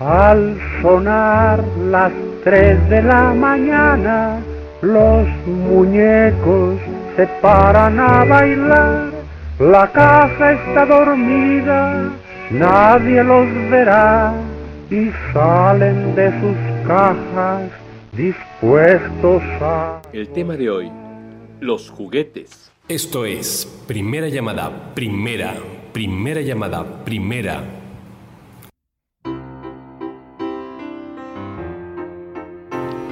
[0.00, 2.12] Al sonar las
[2.42, 4.40] tres de la mañana,
[4.82, 6.80] los muñecos
[7.14, 9.12] se paran a bailar.
[9.60, 12.10] La casa está dormida,
[12.50, 14.34] nadie los verá
[14.90, 17.70] y salen de sus cajas
[18.10, 20.02] dispuestos a...
[20.12, 20.90] El tema de hoy,
[21.60, 22.72] los juguetes.
[22.88, 25.54] Esto es primera llamada, primera,
[25.92, 27.83] primera llamada, primera.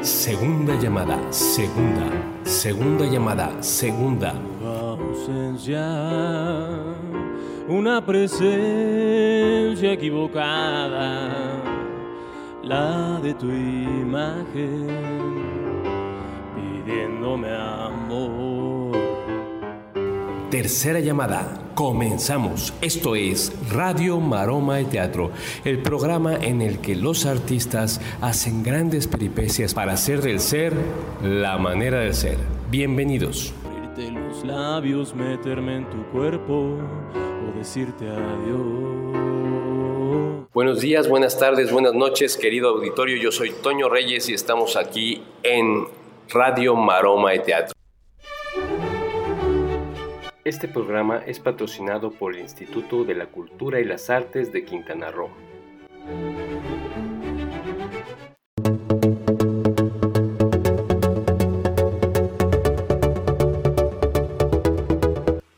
[0.02, 2.10] Segunda llamada, segunda,
[2.42, 4.34] segunda llamada, segunda.
[4.60, 5.86] ausencia,
[7.68, 11.30] una presencia equivocada,
[12.64, 14.88] la de tu imagen,
[16.56, 18.01] pidiéndome amor.
[20.52, 21.72] Tercera llamada.
[21.74, 22.74] Comenzamos.
[22.82, 25.30] Esto es Radio Maroma de Teatro,
[25.64, 30.74] el programa en el que los artistas hacen grandes peripecias para hacer del ser
[31.22, 32.36] la manera de ser.
[32.70, 33.54] Bienvenidos.
[33.64, 36.76] Abrirte los labios, meterme en tu cuerpo
[37.14, 39.16] o decirte adiós.
[40.52, 43.16] Buenos días, buenas tardes, buenas noches, querido auditorio.
[43.16, 45.86] Yo soy Toño Reyes y estamos aquí en
[46.28, 47.71] Radio Maroma de Teatro.
[50.44, 55.08] Este programa es patrocinado por el Instituto de la Cultura y las Artes de Quintana
[55.12, 55.30] Roo.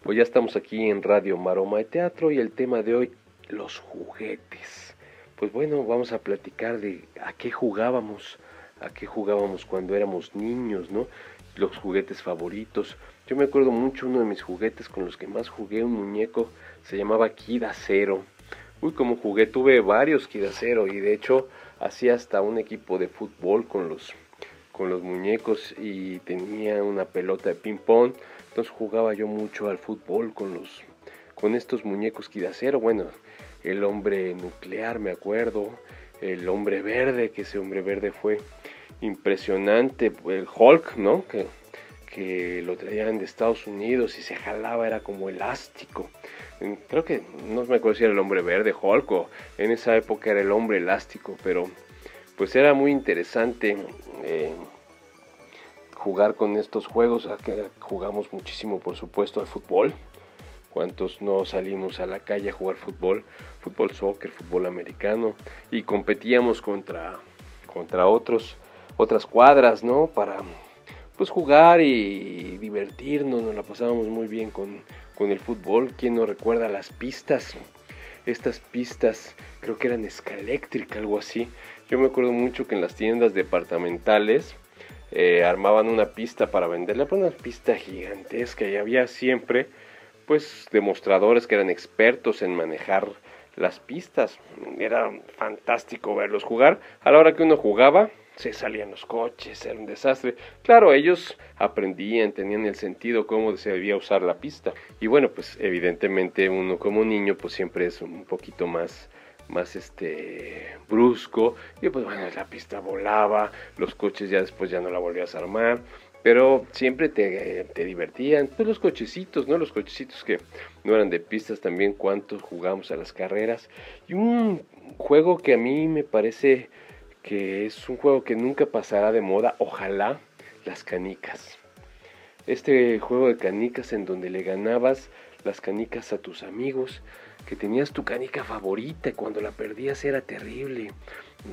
[0.03, 3.13] Pues ya estamos aquí en Radio Maroma de Teatro y el tema de hoy,
[3.49, 4.95] los juguetes.
[5.37, 8.39] Pues bueno, vamos a platicar de a qué jugábamos,
[8.83, 11.07] a qué jugábamos cuando éramos niños, ¿no?
[11.57, 12.99] Los juguetes favoritos.
[13.27, 16.51] Yo me acuerdo mucho uno de mis juguetes con los que más jugué, un muñeco,
[16.83, 18.23] se llamaba Kida Cero.
[18.83, 21.49] Uy, como jugué, tuve varios Kida Cero y de hecho
[21.81, 24.13] hacía hasta un equipo de fútbol con los,
[24.73, 28.13] con los muñecos y tenía una pelota de ping pong.
[28.51, 30.83] Entonces jugaba yo mucho al fútbol con los,
[31.35, 32.79] con estos muñecos Kida Cero.
[32.79, 33.07] Bueno,
[33.63, 35.71] el hombre nuclear, me acuerdo,
[36.21, 38.37] el hombre verde, que ese hombre verde fue
[39.01, 41.25] impresionante, el Hulk, ¿no?
[42.15, 46.09] Que lo traían de Estados Unidos y se jalaba, era como elástico.
[46.89, 50.31] Creo que no me acuerdo si era el hombre verde, Hulk, o en esa época
[50.31, 51.69] era el hombre elástico, pero
[52.37, 53.77] pues era muy interesante
[54.23, 54.55] eh,
[55.97, 57.29] jugar con estos juegos.
[57.81, 59.93] Jugamos muchísimo, por supuesto, al fútbol.
[60.71, 63.25] ¿Cuántos no salimos a la calle a jugar fútbol?
[63.61, 65.35] Fútbol, soccer, fútbol americano.
[65.73, 67.19] Y competíamos contra,
[67.73, 68.57] contra otros,
[68.97, 70.07] otras cuadras, ¿no?
[70.07, 70.39] Para
[71.17, 74.83] pues jugar y divertirnos, nos la pasábamos muy bien con,
[75.15, 75.93] con el fútbol.
[75.97, 77.57] ¿Quién no recuerda las pistas?
[78.27, 81.49] Estas pistas creo que eran Scalectric, algo así.
[81.89, 84.57] Yo me acuerdo mucho que en las tiendas departamentales
[85.13, 89.69] eh, armaban una pista para venderla, pero una pista gigantesca y había siempre
[90.27, 93.09] pues demostradores que eran expertos en manejar
[93.57, 94.39] las pistas.
[94.79, 96.81] Era fantástico verlos jugar.
[97.03, 100.35] A la hora que uno jugaba, se salían los coches, era un desastre.
[100.63, 104.73] Claro, ellos aprendían, tenían el sentido cómo se debía usar la pista.
[105.01, 109.09] Y bueno, pues evidentemente uno como niño pues siempre es un poquito más
[109.47, 114.89] más este brusco y pues bueno la pista volaba los coches ya después ya no
[114.89, 115.83] la volvías a armar
[116.25, 118.47] pero siempre te, te, divertían.
[118.47, 119.59] Pues los cochecitos, ¿no?
[119.59, 120.39] Los cochecitos que
[120.83, 123.69] no eran de pistas también, cuántos jugamos a las carreras.
[124.09, 124.63] Y un
[124.97, 126.71] juego que a mí me parece
[127.25, 130.21] que es un juego que nunca pasará de moda, ojalá,
[130.65, 131.59] las canicas.
[132.47, 135.11] Este juego de canicas en donde le ganabas
[135.43, 137.03] las canicas a tus amigos,
[137.47, 140.93] que tenías tu canica favorita y cuando la perdías era terrible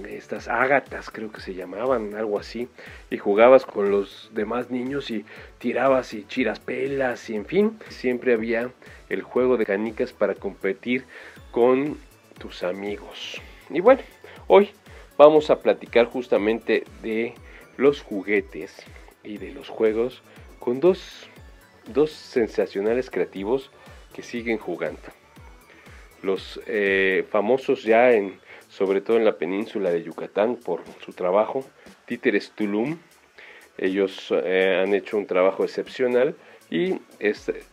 [0.09, 2.69] estas ágatas creo que se llamaban, algo así,
[3.09, 5.25] y jugabas con los demás niños y
[5.57, 8.71] tirabas y chiras pelas y en fin, siempre había
[9.09, 11.05] el juego de canicas para competir
[11.51, 11.97] con
[12.39, 13.41] tus amigos.
[13.69, 14.01] Y bueno,
[14.47, 14.69] hoy
[15.17, 17.33] vamos a platicar justamente de
[17.77, 18.83] los juguetes
[19.23, 20.21] y de los juegos
[20.59, 21.27] con dos,
[21.93, 23.71] dos sensacionales creativos
[24.13, 25.01] que siguen jugando.
[26.21, 28.39] Los eh, famosos ya en
[28.71, 31.65] sobre todo en la península de Yucatán por su trabajo.
[32.05, 32.97] Títeres Tulum,
[33.77, 36.35] ellos eh, han hecho un trabajo excepcional
[36.69, 37.63] y este,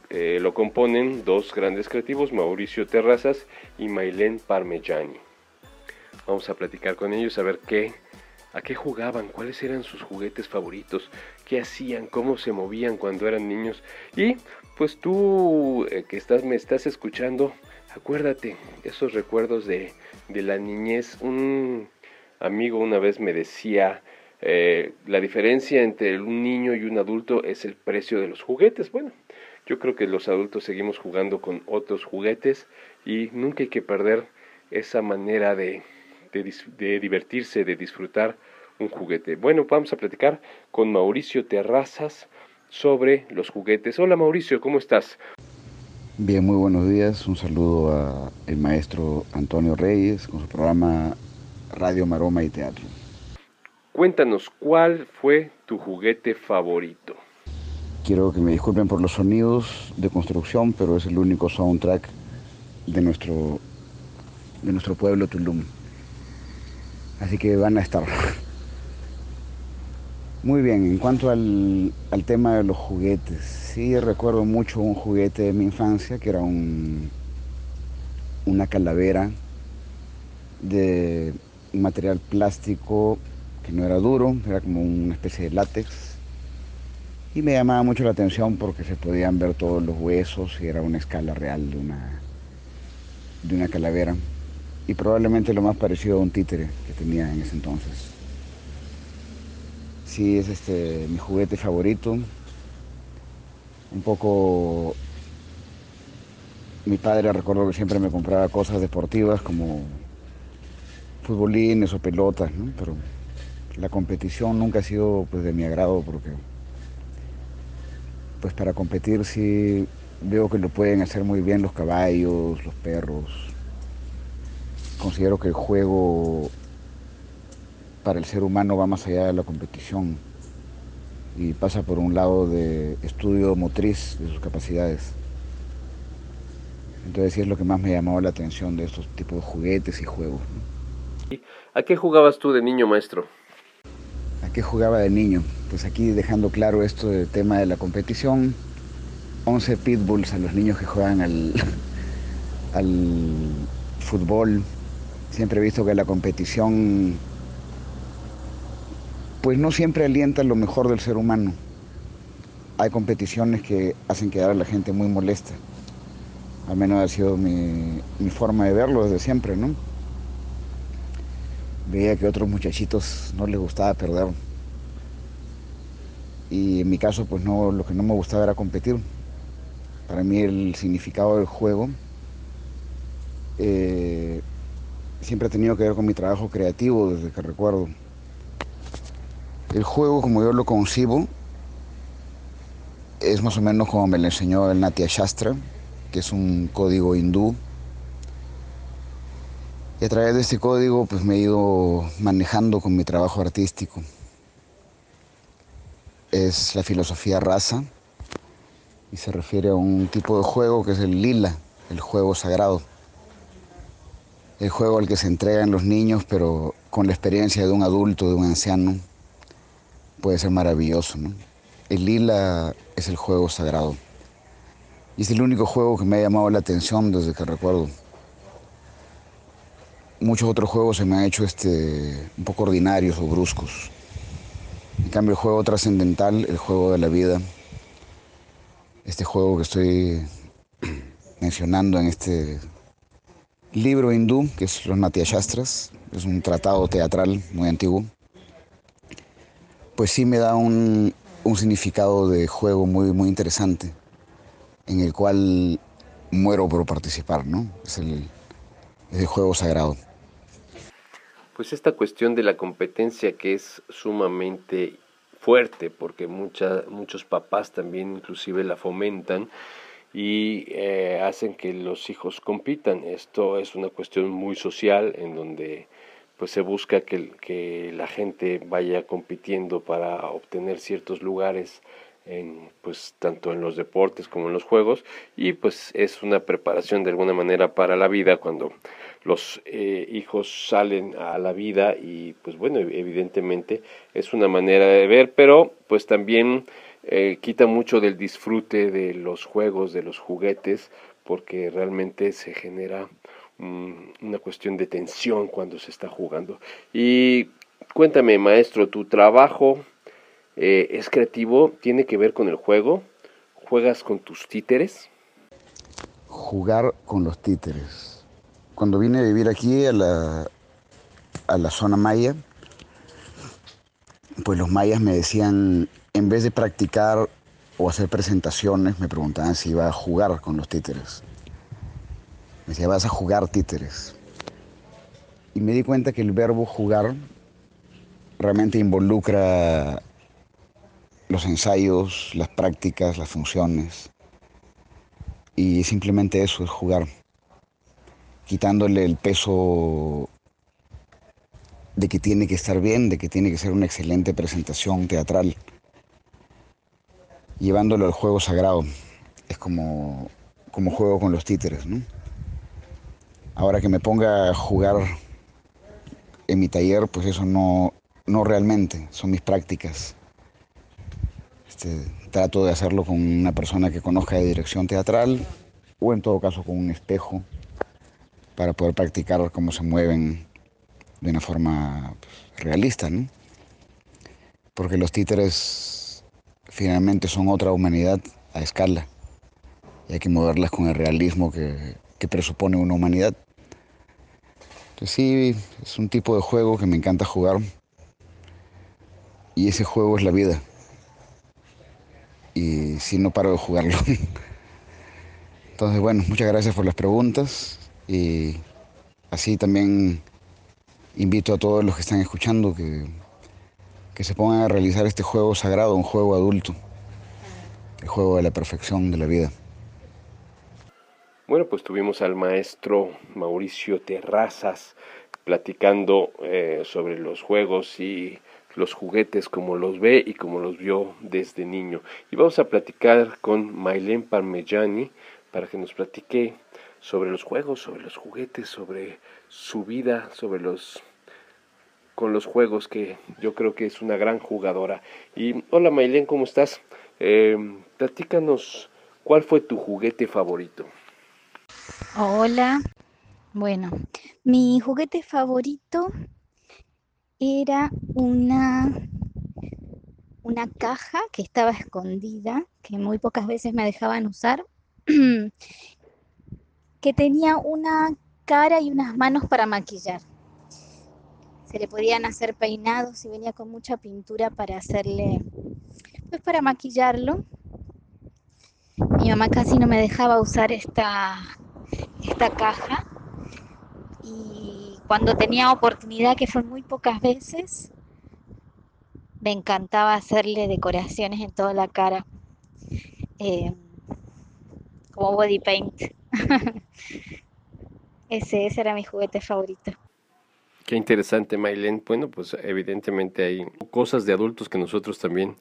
[0.41, 3.47] lo componen dos grandes creativos, Mauricio Terrazas
[3.79, 5.28] y Mailén Parmigiani.
[6.29, 7.95] Vamos a platicar con ellos a ver qué,
[8.53, 11.11] a qué jugaban, cuáles eran sus juguetes favoritos,
[11.47, 13.83] qué hacían, cómo se movían cuando eran niños.
[14.15, 14.37] Y
[14.77, 17.55] pues tú eh, que estás, me estás escuchando,
[17.97, 19.95] acuérdate, esos recuerdos de,
[20.29, 21.17] de la niñez.
[21.23, 21.89] Un
[22.41, 24.03] amigo una vez me decía,
[24.43, 28.93] eh, la diferencia entre un niño y un adulto es el precio de los juguetes.
[28.93, 29.13] Bueno,
[29.65, 32.67] yo creo que los adultos seguimos jugando con otros juguetes
[33.07, 34.27] y nunca hay que perder
[34.71, 35.83] esa manera de,
[36.33, 38.37] de, divertirse, de disfrutar
[38.79, 39.37] un juguete.
[39.37, 40.41] Bueno, vamos a platicar
[40.71, 42.29] con Mauricio Terrazas
[42.69, 43.99] sobre los juguetes.
[43.99, 45.19] Hola Mauricio, ¿cómo estás?
[46.17, 47.27] Bien, muy buenos días.
[47.27, 51.17] Un saludo al maestro Antonio Reyes con su programa
[51.73, 52.85] Radio Maroma y Teatro.
[53.93, 57.17] Cuéntanos, ¿cuál fue tu juguete favorito?
[58.05, 62.09] Quiero que me disculpen por los sonidos de construcción, pero es el único soundtrack
[62.87, 63.59] de nuestro,
[64.63, 65.63] de nuestro pueblo Tulum.
[67.21, 68.05] Así que van a estar.
[70.43, 75.43] Muy bien, en cuanto al, al, tema de los juguetes, sí recuerdo mucho un juguete
[75.43, 77.11] de mi infancia que era un,
[78.45, 79.31] una calavera
[80.61, 81.35] de
[81.73, 83.19] material plástico
[83.63, 86.19] que no era duro, era como una especie de látex.
[87.35, 90.83] Y me llamaba mucho la atención porque se podían ver todos los huesos y era
[90.83, 92.23] una escala real de una,
[93.43, 94.17] de una calavera.
[94.89, 98.19] Y probablemente lo más parecido a un títere que tenía en ese entonces.
[100.05, 102.17] Sí, es este, mi juguete favorito.
[103.91, 104.99] Un poco...
[106.85, 110.01] Mi padre recuerdo que siempre me compraba cosas deportivas como
[111.27, 112.73] futbolines o pelotas, ¿no?
[112.79, 112.93] Pero
[113.77, 116.37] la competición nunca ha sido pues, de mi agrado porque
[118.41, 119.89] pues para competir sí
[120.21, 123.58] veo que lo pueden hacer muy bien los caballos, los perros.
[124.99, 126.51] Considero que el juego
[128.03, 130.19] para el ser humano va más allá de la competición
[131.37, 135.13] y pasa por un lado de estudio motriz de sus capacidades.
[137.07, 140.01] Entonces sí es lo que más me llamaba la atención de estos tipos de juguetes
[140.01, 140.41] y juegos.
[141.75, 143.27] ¿A qué jugabas tú de niño, maestro?
[144.43, 145.43] ¿A qué jugaba de niño?
[145.71, 148.55] Pues aquí dejando claro esto del tema de la competición,
[149.45, 151.55] 11 pitbulls a los niños que juegan al,
[152.75, 153.69] al
[154.01, 154.63] fútbol.
[155.31, 157.17] Siempre he visto que la competición
[159.43, 161.53] pues no siempre alienta lo mejor del ser humano.
[162.77, 165.53] Hay competiciones que hacen quedar a la gente muy molesta.
[166.69, 169.75] Al menos ha sido mi, forma de verlo desde siempre, ¿no?
[171.91, 174.29] Veía que a otros muchachitos no les gustaba perder.
[176.51, 178.97] Y en mi caso, pues no, lo que no me gustaba era competir.
[180.07, 181.89] Para mí el significado del juego
[183.59, 184.41] eh,
[185.21, 187.89] siempre ha tenido que ver con mi trabajo creativo desde que recuerdo.
[189.75, 191.27] El juego, como yo lo concibo,
[193.21, 195.55] es más o menos como me lo enseñó el Natya Shastra,
[196.11, 197.55] que es un código hindú.
[200.01, 204.03] Y a través de este código pues me he ido manejando con mi trabajo artístico.
[206.31, 207.83] Es la filosofía rasa
[209.11, 211.57] y se refiere a un tipo de juego que es el lila,
[211.91, 212.83] el juego sagrado.
[214.61, 218.29] El juego al que se entregan los niños, pero con la experiencia de un adulto,
[218.29, 218.97] de un anciano
[220.21, 221.17] puede ser maravilloso.
[221.89, 223.95] El lila es el juego sagrado.
[225.17, 227.89] Y es el único juego que me ha llamado la atención desde que recuerdo.
[230.21, 233.91] Muchos otros juegos se me han hecho este, un poco ordinarios o bruscos.
[234.99, 237.41] En cambio, el juego trascendental, el juego de la vida,
[239.05, 240.27] este juego que estoy
[241.41, 242.59] mencionando en este
[243.73, 248.05] libro hindú, que es los Natya Shastras, es un tratado teatral muy antiguo,
[249.97, 251.15] pues sí me da un,
[251.57, 253.93] significado de juego muy, muy interesante,
[254.87, 255.81] en el cual
[256.31, 257.67] muero por participar, ¿no?
[257.85, 258.29] Es el,
[259.27, 259.97] juego sagrado.
[261.57, 264.97] Pues esta cuestión de la competencia que es sumamente
[265.41, 269.49] fuerte, porque muchos papás también inclusive la fomentan
[270.21, 273.05] y eh, hacen que los hijos compitan.
[273.05, 275.87] Esto es una cuestión muy social en donde
[276.37, 281.83] pues se busca que, que la gente vaya compitiendo para obtener ciertos lugares
[282.27, 285.05] en, pues tanto en los deportes como en los juegos
[285.37, 288.73] y pues es una preparación de alguna manera para la vida cuando
[289.23, 293.83] los eh, hijos salen a la vida y pues bueno evidentemente
[294.15, 296.65] es una manera de ver pero pues también
[297.09, 300.91] eh, quita mucho del disfrute de los juegos de los juguetes
[301.25, 303.09] porque realmente se genera
[303.59, 306.61] una cuestión de tensión cuando se está jugando.
[306.93, 307.49] Y
[307.93, 309.81] cuéntame, maestro, ¿tu trabajo
[310.55, 311.73] eh, es creativo?
[311.81, 313.03] ¿Tiene que ver con el juego?
[313.55, 315.11] ¿Juegas con tus títeres?
[316.29, 318.25] jugar con los títeres.
[318.75, 320.47] Cuando vine a vivir aquí a la,
[321.47, 322.35] a la zona maya,
[324.45, 325.89] pues los mayas me decían,
[326.19, 327.29] en vez de practicar
[327.79, 331.23] o hacer presentaciones, me preguntaban si iba a jugar con los títeres.
[332.67, 334.17] Me decía, vas a jugar títeres.
[335.55, 337.15] Y me di cuenta que el verbo jugar
[338.39, 340.03] realmente involucra
[341.29, 344.11] los ensayos, las prácticas, las funciones.
[345.55, 347.07] Y simplemente eso es jugar,
[348.45, 350.29] quitándole el peso
[351.97, 355.57] de que tiene que estar bien, de que tiene que ser una excelente presentación teatral,
[357.59, 358.85] llevándolo al juego sagrado.
[359.49, 360.29] Es como,
[360.71, 362.03] como juego con los títeres, ¿no?
[363.55, 364.97] Ahora que me ponga a jugar
[366.47, 367.93] en mi taller, pues eso no,
[368.27, 370.15] no realmente, son mis prácticas.
[371.69, 375.45] Este, trato de hacerlo con una persona que conozca de dirección teatral
[376.01, 377.43] o en todo caso con un espejo
[378.55, 380.47] para poder practicar cómo se mueven
[381.21, 383.27] de una forma pues, realista, ¿no?
[384.75, 385.98] Porque los títeres
[386.79, 388.21] finalmente son otra humanidad
[388.55, 389.05] a escala
[390.09, 393.35] y hay que moverlas con el realismo que, que presupone una humanidad.
[394.91, 397.57] Entonces sí, es un tipo de juego que me encanta jugar
[399.57, 400.63] y ese juego es la vida.
[402.55, 403.97] Y si no paro de jugarlo.
[405.73, 408.55] Entonces, bueno, muchas gracias por las preguntas y
[409.33, 410.23] así también
[411.17, 413.05] invito a todos los que están escuchando que,
[414.19, 416.75] que se pongan a realizar este juego sagrado, un juego adulto,
[418.03, 419.53] el juego de la perfección de la vida.
[421.47, 424.97] Bueno, pues tuvimos al maestro Mauricio Terrazas
[425.45, 428.41] platicando eh, sobre los juegos y
[428.75, 432.01] los juguetes como los ve y como los vio desde niño.
[432.33, 435.13] Y vamos a platicar con Maylene Parmellani
[435.53, 436.57] para que nos platique
[436.99, 441.05] sobre los juegos, sobre los juguetes, sobre su vida, sobre los
[442.19, 445.03] con los juegos que yo creo que es una gran jugadora.
[445.37, 446.81] Y hola Maylene, ¿cómo estás?
[447.21, 447.57] Eh,
[447.97, 448.91] platícanos
[449.23, 450.85] cuál fue tu juguete favorito.
[452.19, 452.81] Hola,
[453.53, 453.91] bueno,
[454.43, 456.11] mi juguete favorito
[457.39, 458.93] era una,
[460.43, 464.67] una caja que estaba escondida, que muy pocas veces me dejaban usar,
[465.07, 465.53] que
[467.13, 468.11] tenía una
[468.45, 470.21] cara y unas manos para maquillar
[471.69, 475.45] se le podían hacer peinados y venía con mucha pintura para hacerle,
[476.31, 477.45] pues para maquillarlo.
[479.19, 481.37] Mi mamá casi no me dejaba usar esta,
[482.23, 483.07] esta caja
[484.23, 487.93] y cuando tenía oportunidad, que fue muy pocas veces,
[489.41, 492.29] me encantaba hacerle decoraciones en toda la cara,
[493.39, 493.73] eh,
[495.13, 495.95] como body paint.
[498.29, 499.93] ese, ese era mi juguete favorito.
[500.89, 502.03] Qué interesante, Maylen.
[502.07, 505.55] Bueno, pues evidentemente hay cosas de adultos que nosotros también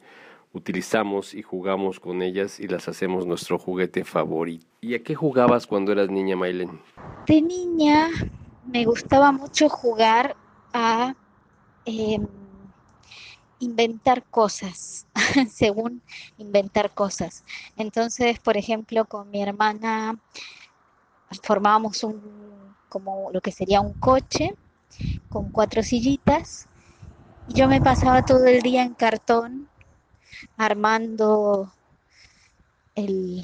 [0.54, 4.66] utilizamos y jugamos con ellas y las hacemos nuestro juguete favorito.
[4.80, 6.80] ¿Y a qué jugabas cuando eras niña, Maylen?
[7.26, 8.08] De niña
[8.72, 10.38] me gustaba mucho jugar
[10.72, 11.14] a
[11.84, 12.26] em,
[13.60, 15.08] inventar cosas,
[15.52, 16.02] según
[16.38, 17.44] inventar cosas.
[17.76, 20.18] Entonces, por ejemplo, con mi hermana
[21.44, 22.48] formábamos un
[22.88, 24.56] como lo que sería un coche
[25.30, 26.68] con cuatro sillitas.
[27.48, 29.70] Yo me pasaba todo el día en cartón
[30.58, 31.72] armando
[32.96, 33.44] el,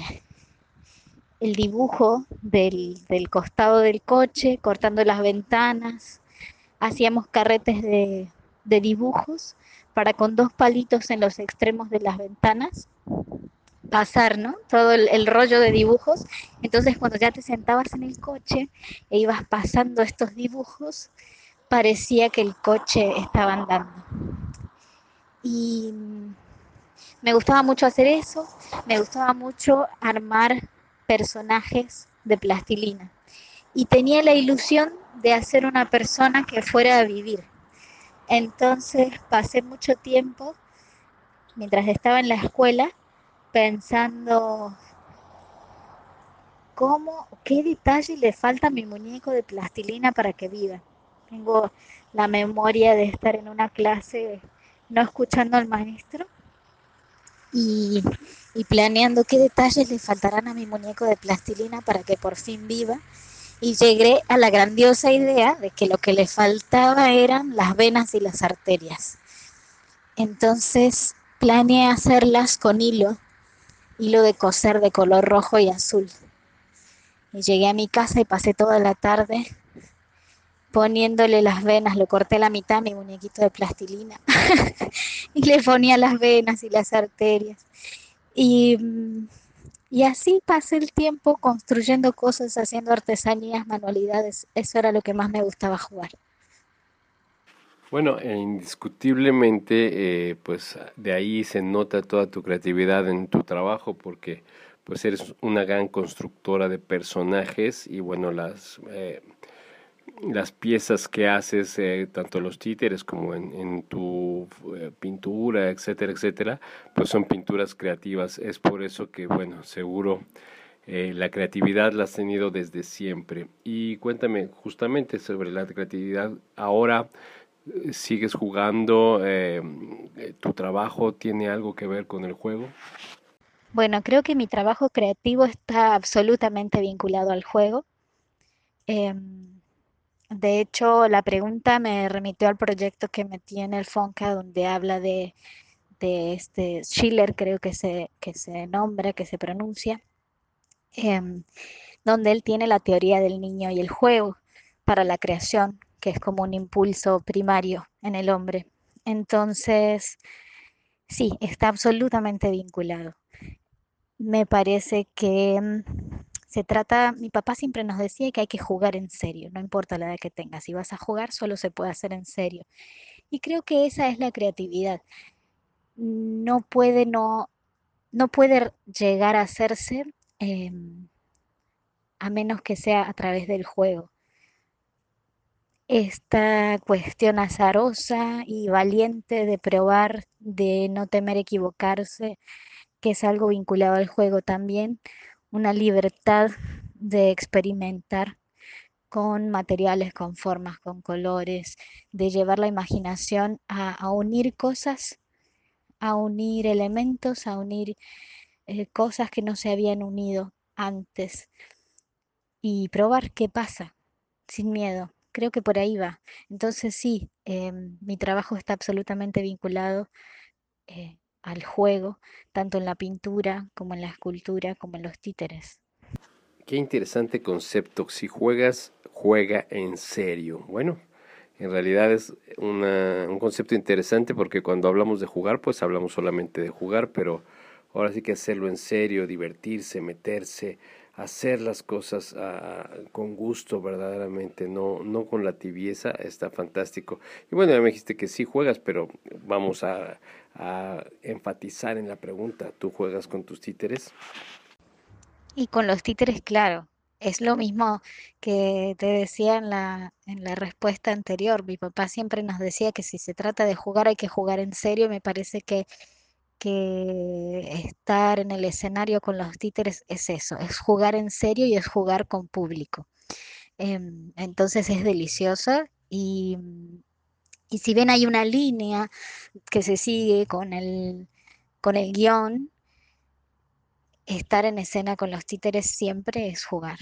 [1.40, 2.98] el dibujo del,
[3.30, 6.20] costado del coche, cortando las ventanas.
[6.80, 8.28] Hacíamos carretes de,
[8.64, 9.56] de dibujos
[9.94, 12.88] para con dos palitos en los extremos de las ventanas
[13.90, 14.56] pasar, ¿no?
[14.68, 16.24] Todo el, el, rollo de dibujos.
[16.62, 18.68] Entonces, cuando ya te sentabas en el coche
[19.10, 21.10] e ibas pasando estos dibujos,
[21.68, 23.92] parecía que el coche estaba andando.
[25.42, 25.92] Y
[27.22, 28.46] me gustaba mucho hacer eso,
[28.86, 30.68] me gustaba mucho armar
[31.06, 33.10] personajes de plastilina.
[33.74, 37.44] Y tenía la ilusión de hacer una persona que fuera a vivir.
[38.28, 40.54] Entonces pasé mucho tiempo,
[41.56, 42.90] mientras estaba en la escuela,
[43.54, 44.76] pensando
[46.74, 50.82] cómo, qué detalle le falta a mi muñeco de plastilina para que viva
[51.34, 51.72] tengo
[52.12, 54.40] la memoria de estar en una clase
[54.88, 56.26] no escuchando al maestro
[57.52, 58.02] y,
[58.68, 62.98] planeando qué detalles le faltarán a mi muñeco de plastilina para que por fin viva.
[63.60, 68.14] Y llegué a la grandiosa idea de que lo que le faltaba eran las venas
[68.14, 69.18] y las arterias.
[70.16, 73.16] Entonces planeé hacerlas con hilo,
[73.98, 76.10] hilo de coser de color rojo y azul.
[77.32, 79.46] Y llegué a mi casa y pasé toda la tarde
[80.74, 84.20] poniéndole las venas, lo corté a la mitad mi muñequito de plastilina
[85.34, 87.64] y le ponía las venas y las arterias.
[88.34, 88.76] Y,
[89.88, 94.48] y así pasé el tiempo construyendo cosas, haciendo artesanías, manualidades.
[94.56, 96.10] Eso era lo que más me gustaba jugar.
[97.94, 103.94] Bueno, e indiscutiblemente, eh, pues de ahí se nota toda tu creatividad en tu trabajo
[103.94, 104.42] porque
[104.82, 109.22] pues eres una gran constructora de personajes y bueno, las, eh,
[110.28, 114.48] las piezas que haces, eh, tanto los títeres como en, en tu
[114.98, 116.60] pintura, etcétera, etcétera,
[116.96, 118.40] pues son pinturas creativas.
[118.40, 120.20] Es por eso que, bueno, seguro
[120.86, 123.46] la creatividad la has tenido desde siempre.
[123.62, 127.08] Y cuéntame justamente sobre la creatividad ahora
[127.92, 129.62] sigues jugando, eh,
[130.40, 132.68] tu trabajo tiene algo que ver con el juego.
[133.72, 137.84] Bueno, creo que mi trabajo creativo está absolutamente vinculado al juego.
[138.86, 139.60] Em,
[140.30, 145.00] de hecho, la pregunta me remitió al proyecto que metí en el FONCA, donde habla
[145.00, 145.34] de,
[146.00, 150.02] este Schiller, creo que se, que se nombra, que se pronuncia,
[150.92, 151.44] em,
[152.04, 154.36] donde él tiene la teoría del niño y el juego
[154.84, 158.66] para la creación, que es como un impulso primario en el hombre.
[159.06, 160.18] Entonces,
[161.08, 163.16] sí, está absolutamente vinculado.
[164.18, 165.82] Me parece que mm,
[166.46, 169.96] se trata, mi papá siempre nos decía que hay que jugar en serio, no importa
[169.96, 172.66] la edad que tengas, si vas a jugar solo se puede hacer en serio.
[173.30, 175.00] Y creo que esa es la creatividad.
[175.96, 177.48] No puede, no,
[178.12, 180.04] no puede llegar a hacerse
[180.38, 181.08] em,
[182.18, 184.13] a menos que sea a través del juego
[185.88, 192.38] esta cuestión azarosa y valiente de probar, de no temer equivocarse,
[193.00, 195.00] que es algo vinculado al juego también,
[195.50, 196.50] una libertad
[196.94, 198.38] de experimentar
[199.08, 201.76] con materiales, con formas, con colores,
[202.12, 205.20] de llevar la imaginación a, unir cosas,
[206.00, 207.96] a unir elementos, a unir
[208.66, 211.50] eh, cosas que no se habían unido antes
[212.60, 213.94] y probar qué pasa
[214.48, 216.22] sin miedo creo que por ahí va.
[216.48, 220.08] Entonces sí, em, mi trabajo está absolutamente vinculado
[220.86, 222.18] eh, al juego,
[222.52, 225.80] tanto en la pintura como en la escultura, como en los títeres.
[226.64, 228.08] Qué interesante concepto.
[228.08, 230.64] Si juegas, juega en serio.
[230.68, 230.98] Bueno,
[231.58, 236.70] en realidad es un concepto interesante porque cuando hablamos de jugar, pues hablamos solamente de
[236.70, 237.42] jugar, pero
[237.92, 240.78] ahora sí que hacerlo en serio, divertirse, meterse,
[241.16, 247.20] hacer las cosas ah, con gusto verdaderamente, no, no con la tibieza, está fantástico.
[247.50, 249.08] Y bueno, ya me dijiste que sí juegas, pero
[249.46, 250.18] vamos a,
[251.22, 254.12] enfatizar en la pregunta, ¿tú juegas con tus títeres?
[255.56, 256.86] Y con los títeres, claro,
[257.18, 258.02] es lo mismo
[258.38, 261.64] que te decía en la, en la respuesta anterior.
[261.64, 264.74] Mi papá siempre nos decía que si se trata de jugar hay que jugar en
[264.74, 265.08] serio.
[265.08, 265.86] Me parece que
[266.58, 271.76] que estar en el escenario con los títeres es eso, es jugar en serio y
[271.76, 273.06] es jugar con público.
[273.78, 276.58] Em, entonces es deliciosa y,
[277.70, 279.10] y, si ven hay una línea
[279.70, 281.26] que se sigue con el,
[281.80, 282.70] con el guion,
[284.26, 286.98] estar en escena con los títeres siempre es jugar.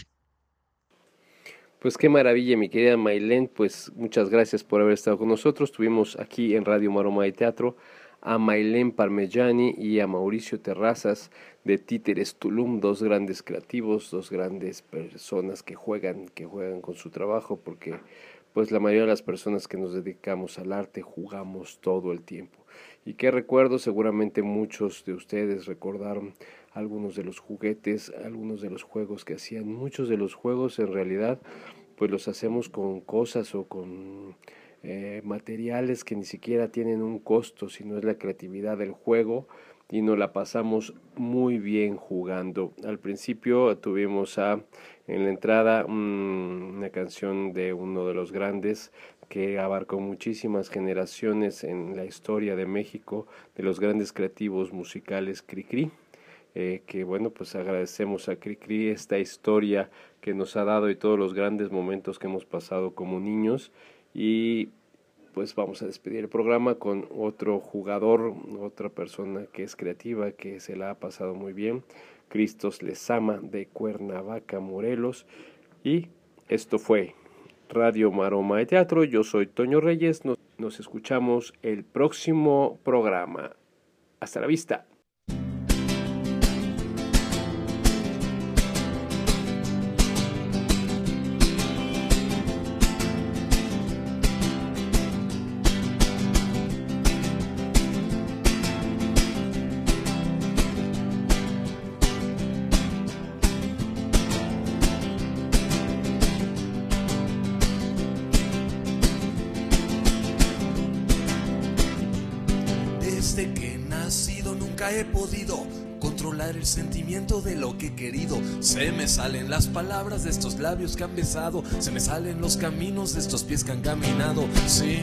[1.79, 5.73] Pues qué maravilla, mi querida Mailén, pues muchas gracias por haber estado con nosotros.
[5.73, 7.77] Tuvimos aquí en Radio Maroma de Teatro
[8.23, 11.33] a Mailén Parmellani y a Mauricio Terrazas
[11.65, 17.11] de Títeres Tulum, dos grandes creativos, dos grandes personas que juegan, que juegan con su
[17.11, 17.97] trabajo, porque
[18.53, 22.59] pues la mayoría de las personas que nos dedicamos al arte jugamos todo el tiempo.
[23.05, 26.35] Y qué recuerdo, seguramente muchos de ustedes recordaron
[26.73, 29.67] algunos de los juguetes, algunos de los juegos que hacían.
[29.67, 31.41] Muchos de los juegos en realidad
[31.97, 34.37] pues los hacemos con cosas o con
[34.83, 39.47] eh, materiales que ni siquiera tienen un costo, sino es la creatividad del juego
[39.93, 42.73] y nos la pasamos muy bien jugando.
[42.85, 44.65] Al principio tuvimos a,
[45.07, 48.91] en la entrada una canción de uno de los grandes
[49.29, 55.91] que abarcó muchísimas generaciones en la historia de México, de los grandes creativos musicales Cricri.
[56.55, 59.91] Eh, que bueno, pues agradecemos a Cricri esta historia
[60.21, 63.73] que nos ha dado y todos los grandes momentos que hemos pasado como niños
[64.15, 64.69] y
[65.35, 70.61] pues vamos a despedir el programa con otro jugador, otra persona que es creativa, que
[70.61, 71.83] se la ha pasado muy bien,
[72.29, 75.27] Cristos Lezama de Cuernavaca, Morelos.
[75.85, 76.09] Y
[76.49, 77.15] esto fue
[77.69, 79.05] Radio Maroma de Teatro.
[79.05, 80.25] Yo soy Toño Reyes.
[80.25, 83.57] Nos, nos escuchamos el próximo programa.
[84.21, 84.87] Hasta la vista.
[115.03, 115.67] He podido
[116.01, 118.41] controlar el sentimiento de lo que he querido.
[118.61, 122.57] Se me salen las palabras de estos labios que han besado, se me salen los
[122.57, 124.47] caminos de estos pies que han caminado.
[124.69, 125.01] Sí.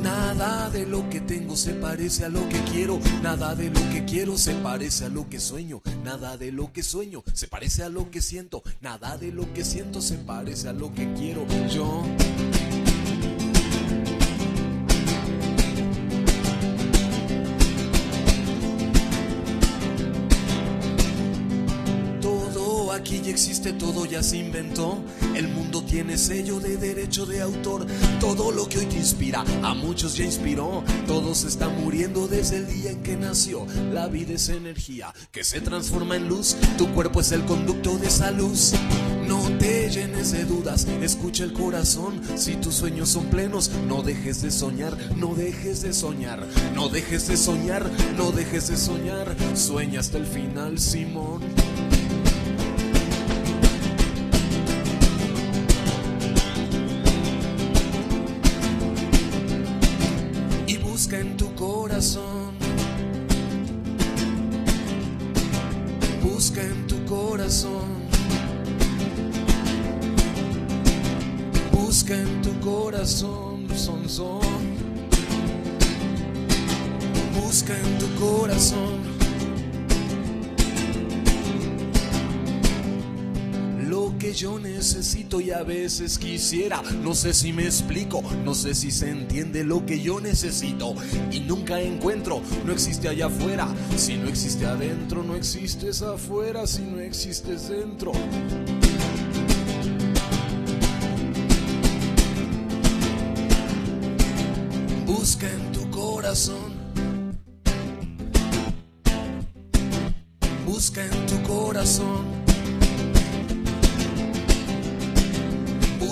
[0.00, 4.04] Nada de lo que tengo se parece a lo que quiero, nada de lo que
[4.04, 7.88] quiero se parece a lo que sueño, nada de lo que sueño se parece a
[7.88, 12.04] lo que siento, nada de lo que siento se parece a lo que quiero yo.
[23.10, 25.02] Aquí ya existe, todo ya se inventó.
[25.34, 27.84] El mundo tiene sello de derecho de autor.
[28.20, 30.84] Todo lo que hoy te inspira, a muchos ya inspiró.
[31.08, 33.66] Todo se está muriendo desde el día en que nació.
[33.92, 36.56] La vida es energía que se transforma en luz.
[36.78, 38.74] Tu cuerpo es el conducto de esa luz.
[39.26, 42.20] No te llenes de dudas, escucha el corazón.
[42.36, 47.26] Si tus sueños son plenos, no dejes de soñar, no dejes de soñar, no dejes
[47.26, 49.34] de soñar, no dejes de soñar.
[49.56, 51.40] Sueña hasta el final, Simón.
[84.20, 88.90] Que yo necesito y a veces quisiera, no sé si me explico, no sé si
[88.90, 90.94] se entiende lo que yo necesito
[91.32, 96.82] y nunca encuentro, no existe allá afuera, si no existe adentro, no existes afuera, si
[96.82, 98.12] no existes dentro.
[105.06, 106.78] Busca en tu corazón.
[110.66, 112.39] Busca en tu corazón.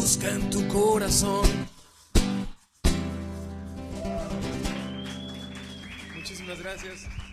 [0.09, 1.47] Busca en tu corazón.
[6.17, 7.28] Muchísimas gracias.